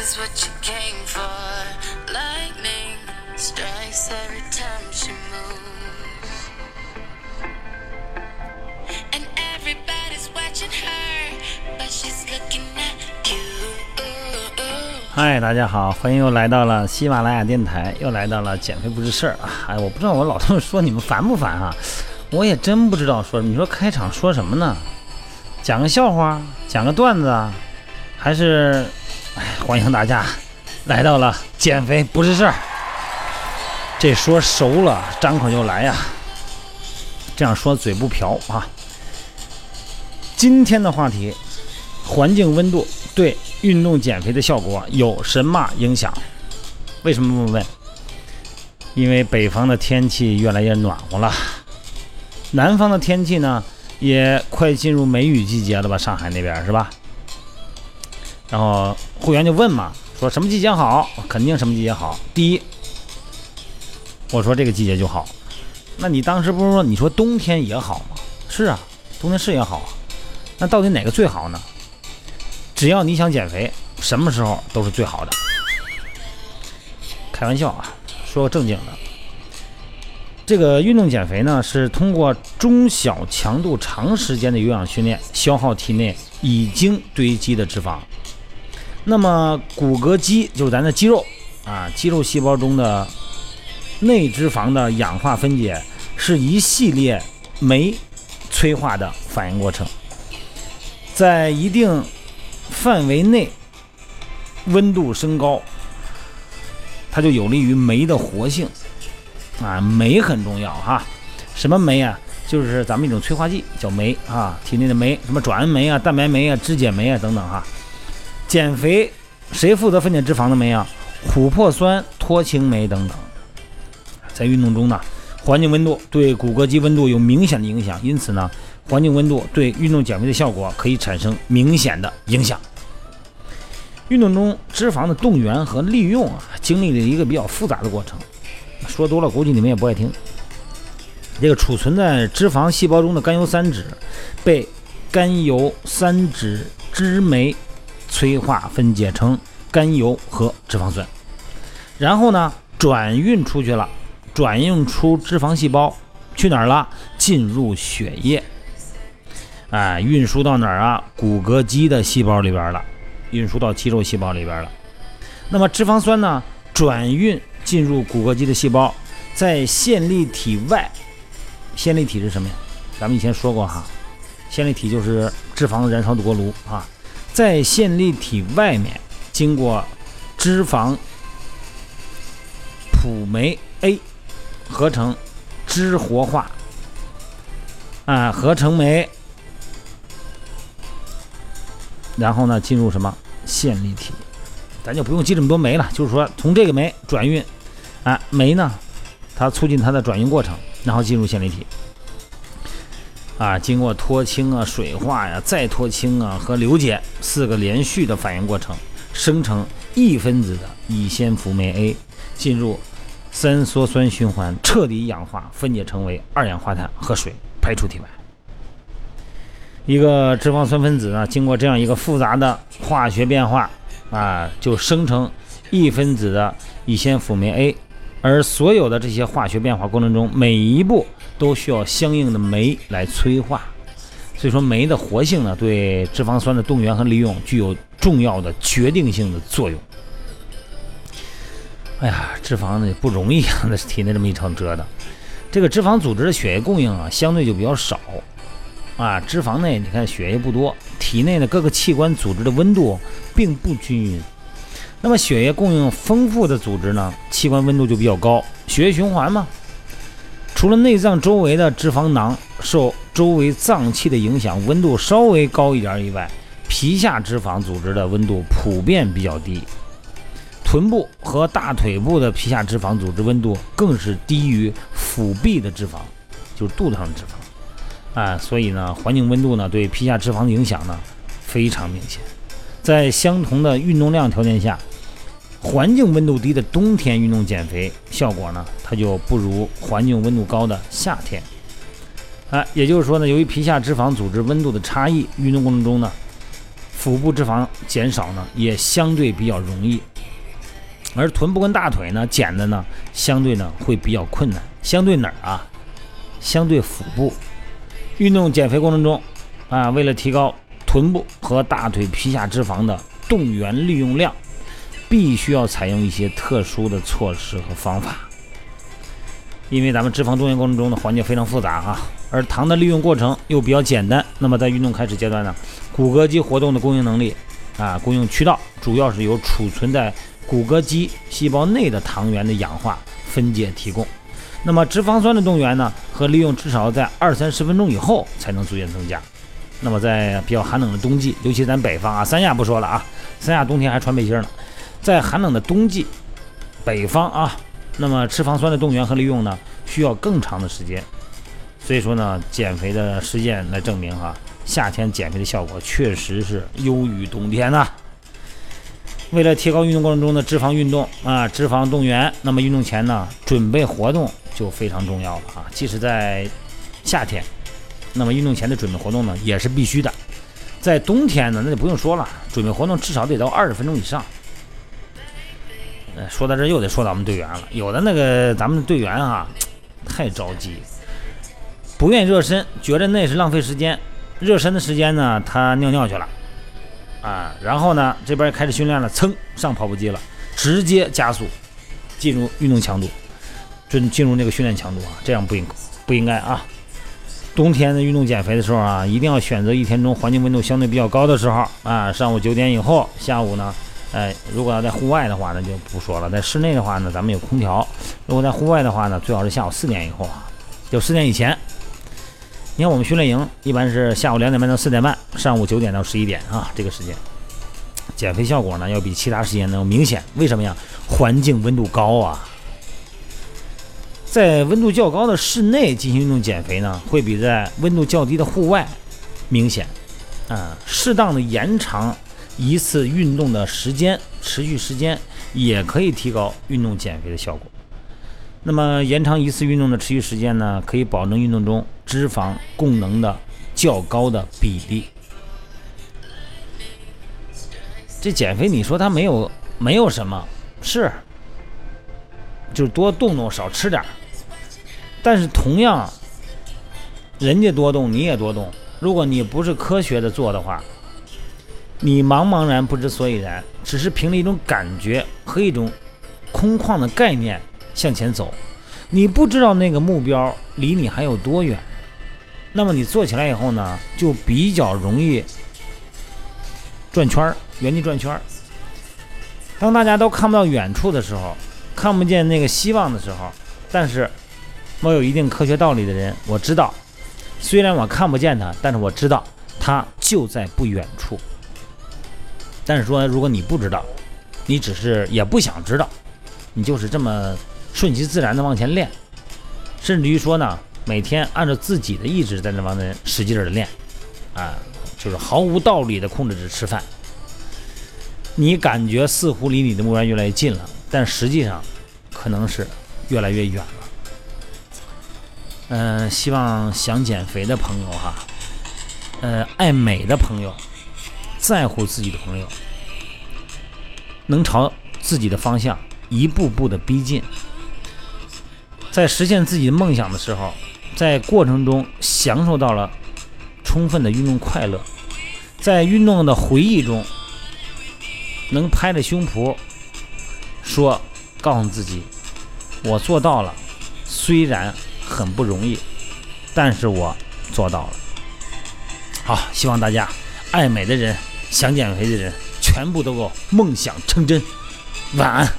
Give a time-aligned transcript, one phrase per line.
[0.00, 1.20] is what you came for.
[2.12, 2.98] Lightning
[3.36, 6.50] strikes every time she moves.
[9.12, 11.34] And everybody's watching her,
[11.78, 12.94] but she's looking at
[13.28, 13.38] you.
[15.12, 19.50] 嗨，大家好，欢迎又来到了喜马拉雅电台，又来到了减肥不是事儿啊！
[19.66, 21.74] 哎，我不知道我老这么说你们烦不烦啊？
[22.30, 24.76] 我也真不知道说，你说开场说什么呢？
[25.60, 27.52] 讲个笑话，讲个段子啊，
[28.16, 28.86] 还是，
[29.66, 30.24] 欢迎大家
[30.86, 32.54] 来到了减肥不是事儿。
[33.98, 35.96] 这说熟了，张口就来呀，
[37.36, 38.66] 这样说嘴不瓢啊。
[40.36, 41.34] 今天的话题，
[42.04, 46.12] 环境温度对运动减肥的效果有什么影响？
[47.02, 47.66] 为什么这么问？
[48.94, 51.32] 因为北方的天气越来越暖和了，
[52.52, 53.62] 南方的天气呢
[53.98, 55.98] 也快进入梅雨季节了吧？
[55.98, 56.88] 上海那边是吧？
[58.50, 61.08] 然后会员就问嘛，说什么季节好？
[61.28, 62.18] 肯定什么季节好。
[62.32, 62.62] 第一，
[64.32, 65.28] 我说这个季节就好。
[65.98, 68.16] 那你当时不是说你说冬天也好吗？
[68.48, 68.78] 是啊，
[69.20, 69.88] 冬天是也好啊。
[70.58, 71.60] 那到底哪个最好呢？
[72.74, 75.32] 只要你想减肥，什么时候都是最好的。
[77.32, 77.92] 开玩笑啊，
[78.26, 78.92] 说个正经的。
[80.46, 87.98] 这个运动减肥呢，是通过中小强度、长时间的有氧训练，消耗体内已经堆积的脂肪。
[89.10, 91.24] 那么骨骼肌就是咱的肌肉
[91.64, 93.08] 啊，肌肉细胞中的
[94.00, 95.82] 内脂肪的氧化分解，
[96.14, 97.20] 是一系列
[97.58, 97.94] 酶
[98.50, 99.86] 催化的反应过程，
[101.14, 102.04] 在一定
[102.68, 103.48] 范围内
[104.66, 105.62] 温度升高，
[107.10, 108.68] 它就有利于酶的活性
[109.62, 109.80] 啊。
[109.80, 111.02] 酶很重要哈，
[111.54, 112.20] 什么酶啊？
[112.46, 114.60] 就是咱们一种催化剂，叫酶啊。
[114.66, 117.66] 体内的酶，什么转氨酶啊、蛋白酶啊、脂解酶啊等等哈。
[118.48, 119.12] 减肥
[119.52, 120.86] 谁负责分解脂肪的酶啊？
[121.30, 123.16] 琥珀酸、脱氢酶等等。
[124.32, 124.98] 在运动中呢，
[125.44, 128.50] 环境温度对骨骼肌温度有明显的影响，因此呢，
[128.88, 132.58] 环境温度对运动减肥的效果可以产生明显的影响。
[134.08, 138.18] 运动中脂肪的动员和利用啊，经历了一个比较复杂的过程。
[138.86, 140.10] 说多了，估计你们也不爱听。
[141.40, 143.84] 这个储存在脂肪细胞中的甘油三酯，
[144.42, 144.66] 被
[145.10, 147.54] 甘油三酯脂酶
[148.08, 149.38] 催化分解成
[149.70, 151.06] 甘油和脂肪酸，
[151.98, 153.88] 然后呢，转运出去了，
[154.34, 155.94] 转运出脂肪细胞
[156.34, 156.88] 去哪儿了？
[157.18, 158.42] 进入血液，
[159.70, 161.04] 哎，运输到哪儿啊？
[161.16, 162.82] 骨骼肌的细胞里边了，
[163.30, 164.70] 运输到肌肉细胞里边了。
[165.50, 166.42] 那么脂肪酸呢？
[166.72, 168.94] 转运进入骨骼肌的细胞，
[169.34, 170.90] 在线粒体外，
[171.74, 172.54] 线粒体是什么呀？
[173.00, 173.84] 咱们以前说过哈，
[174.48, 176.86] 线粒体就是脂肪燃烧的锅炉啊。
[177.38, 179.00] 在线粒体外面，
[179.30, 179.84] 经过
[180.36, 180.96] 脂肪
[182.94, 184.00] 辅酶 A
[184.68, 185.14] 合成
[185.64, 186.50] 脂活化，
[188.06, 189.08] 啊，合成酶，
[192.16, 193.16] 然后呢，进入什么
[193.46, 194.12] 线粒体？
[194.82, 197.40] 咱就不用记这么多酶了，就是说从这个酶转运，
[198.02, 198.74] 啊，酶呢，
[199.36, 201.64] 它促进它的转运过程，然后进入线粒体。
[203.38, 208.76] 啊，经过脱氢啊、水化呀、再脱氢啊和硫解四个连续的反应过程，
[209.12, 211.96] 生成异分子的乙酰辅酶 A，
[212.34, 212.80] 进入
[213.30, 218.04] 三羧酸循环，彻底氧化分解成为二氧化碳和水，排出体外。
[219.86, 223.70] 一个脂肪酸分子呢，经过这样一个复杂的化学变化
[224.10, 225.30] 啊，就生成
[225.70, 226.52] 异分子的
[226.86, 227.76] 乙酰辅酶 A，
[228.20, 231.06] 而所有的这些化学变化过程中，每一步。
[231.38, 233.62] 都需要相应的酶来催化，
[234.36, 239.78] 所以说酶的活性呢，对脂肪酸的动员和利用具有重要的决定性的作用。
[242.00, 244.84] 哎呀，脂肪呢不容易啊，那体内这么一场折腾。
[245.50, 247.98] 这个脂肪组织的血液供应啊，相对就比较少
[248.96, 249.18] 啊。
[249.18, 253.00] 脂肪内你看血液不多，体内的各个器官组织的温度
[253.34, 254.20] 并不均匀。
[255.00, 259.46] 那么血液供应丰富的组织呢，器官温度就比较高，血液循环嘛。
[260.58, 266.28] 除了内脏周围的脂肪囊受周围脏器的影响，温度稍微高一点以外，
[266.66, 269.62] 皮下脂肪组织的温度普遍比较低。
[270.64, 276.00] 臀部和大腿部的皮下脂肪组织温度更是低于腹壁的脂肪，
[276.56, 278.20] 就是肚子上的脂肪。
[278.20, 280.98] 啊，所以呢，环境温度呢对皮下脂肪的影响呢
[281.40, 282.20] 非常明显。
[282.82, 284.76] 在相同的运动量条件下。
[285.60, 291.42] 环境温度低的冬天运动减肥效果呢，它就不如环境温度高的夏天。
[292.50, 296.10] 啊，也就是说呢，由于皮下脂肪组织温度的差异，运动过程中呢，
[296.92, 300.00] 腹部脂肪减少呢，也相对比较容易。
[301.14, 304.62] 而臀部跟大腿呢，减的呢，相对呢会比较困难。
[304.82, 305.66] 相对哪儿啊？
[306.40, 307.32] 相对腹部。
[308.18, 309.20] 运动减肥过程中，
[309.68, 310.54] 啊，为了提高
[310.86, 314.34] 臀部和大腿皮下脂肪的动员利用量，
[315.08, 318.16] 必须要采用一些特殊的措施和方法。
[319.70, 322.00] 因为咱们脂肪动员过程中的环节非常复杂啊，
[322.30, 324.24] 而糖的利用过程又比较简单。
[324.38, 325.54] 那么在运动开始阶段呢，
[325.92, 327.36] 骨骼肌活动的供应能力
[327.76, 330.12] 啊，供应渠道主要是由储存在
[330.46, 334.06] 骨骼肌细胞内的糖原的氧化分解提供。
[334.62, 339.20] 那么脂肪酸的动员呢和利用至少在二三十分钟以后才能逐渐增加。
[339.80, 343.04] 那么在比较寒冷的冬季，尤其咱北方啊，三亚不说了啊，
[343.38, 344.46] 三亚冬天还穿背心呢。
[345.08, 346.06] 在寒冷的冬季，
[346.84, 347.56] 北方啊。
[347.96, 351.02] 那么脂肪酸的动员和利用呢，需要更长的时间。
[351.82, 357.88] 所以说呢，减肥的实践来证明哈，夏天减肥的效果确实是优于冬天呐。
[359.30, 365.64] 为了提高运动过程中的脂肪运动啊，脂肪动员，那么运动前呢，准备活动就非常重要了啊。
[365.72, 366.46] 即使在
[367.02, 367.42] 夏天，
[368.12, 370.12] 那么运动前的准备活动呢，也是必须的。
[370.82, 374.22] 在冬天呢，那就不用说了，准备活动至少得到二十分钟以上。
[376.30, 379.46] 说到这又得说到我们队员了，有的那个咱们队员啊，
[380.08, 380.76] 太着急，
[381.98, 383.98] 不愿意热身，觉得那是浪费时间。
[384.40, 386.28] 热身的时间呢，他尿尿去了，
[387.20, 390.20] 啊，然后呢这边开始训练了，噌上跑步机了，
[390.54, 391.44] 直接加速
[392.18, 393.08] 进入运动强度，
[393.88, 395.66] 进进入那个训练强度啊，这样不应
[396.06, 396.64] 不应该啊。
[397.56, 403.74] 冬天的运动减肥的时候啊，一定要选择一天中环境温度相对比较高的时候啊，上午九点以后，下午呢。
[404.10, 406.30] 哎，如果要在户外的话，那就不说了。
[406.30, 407.86] 在室内的话呢，咱们有空调。
[408.26, 410.46] 如果在户外的话呢，最好是下午四点以后啊，
[410.90, 411.56] 就四点以前。
[412.76, 417.14] 你看我们训练营一般是下午两点半到四点半，上午九点到十一点啊，这个时间
[418.16, 420.24] 减肥效果呢要比其他时间呢要明显。
[420.36, 420.74] 为什么呀？
[421.06, 422.48] 环境温度高啊，
[424.24, 428.88] 在温度较高的室内进行运动减肥呢，会比在温度较低的户外
[429.50, 429.86] 明显。
[430.48, 432.16] 啊，适当的延长。
[432.58, 435.16] 一次运动的时间持续时间
[435.54, 437.70] 也可以提高运动减肥的效果。
[438.64, 443.38] 那么延长一次运动的持续时间呢，可以保证运动中脂肪供能的
[443.76, 445.04] 较高的比例。
[448.20, 450.44] 这减肥你说它没有没有什么
[450.82, 451.10] 是，
[452.74, 454.06] 就多动动少吃点儿。
[455.22, 456.12] 但是同样，
[457.38, 458.68] 人家多动你也多动，
[458.98, 460.82] 如果你不是科学的做的话。
[462.00, 465.90] 你茫茫然不知所以然，只是凭着一种感觉和一种
[466.52, 467.60] 空旷的概念
[467.94, 468.54] 向前走，
[469.10, 471.78] 你不知道那个目标离你还有多远。
[472.72, 475.44] 那么你做起来以后呢，就比较容易
[477.10, 478.40] 转圈儿，原地转圈儿。
[479.80, 481.56] 当大家都看不到远处的时候，
[481.96, 483.50] 看不见那个希望的时候，
[483.90, 484.30] 但是
[485.00, 486.94] 我有一定科学道理的人，我知道，
[487.58, 489.42] 虽然我看不见它，但是我知道
[489.80, 491.36] 它就在不远处。
[492.88, 494.02] 但是说，如果你不知道，
[494.64, 496.08] 你只是也不想知道，
[496.72, 497.54] 你就是这么
[497.92, 499.10] 顺其自然的往前练，
[500.00, 503.86] 甚至于说呢，每天按照自己的意志在那往那使劲的练，
[504.54, 504.72] 啊，
[505.18, 507.02] 就是毫无道理的控制着吃饭，
[508.54, 511.82] 你感觉似乎离你的目标越来越近了，但实际上
[512.32, 512.86] 可能是
[513.28, 513.92] 越来越远了。
[515.90, 518.34] 嗯，希望想减肥的朋友哈，
[519.42, 520.74] 呃，爱美的朋友。
[521.68, 522.66] 在乎自己的朋友，
[524.46, 525.98] 能朝自己的方向
[526.30, 527.42] 一步步的逼近，
[529.10, 530.72] 在实现自己的梦想的时候，
[531.14, 533.10] 在过程中享受到了
[533.84, 534.98] 充分的运动快乐，
[535.78, 537.22] 在运动的回忆中，
[538.70, 539.76] 能拍着胸脯
[540.82, 541.20] 说，
[541.60, 542.22] 告诉自己，
[543.04, 543.74] 我做到了，
[544.24, 545.98] 虽然很不容易，
[546.72, 547.36] 但是我
[547.74, 548.10] 做到了。
[549.44, 550.26] 好，希望大家
[550.70, 551.36] 爱美的人。
[551.70, 554.62] 想减肥的人，全部都够梦想成真。
[555.34, 555.72] 晚安。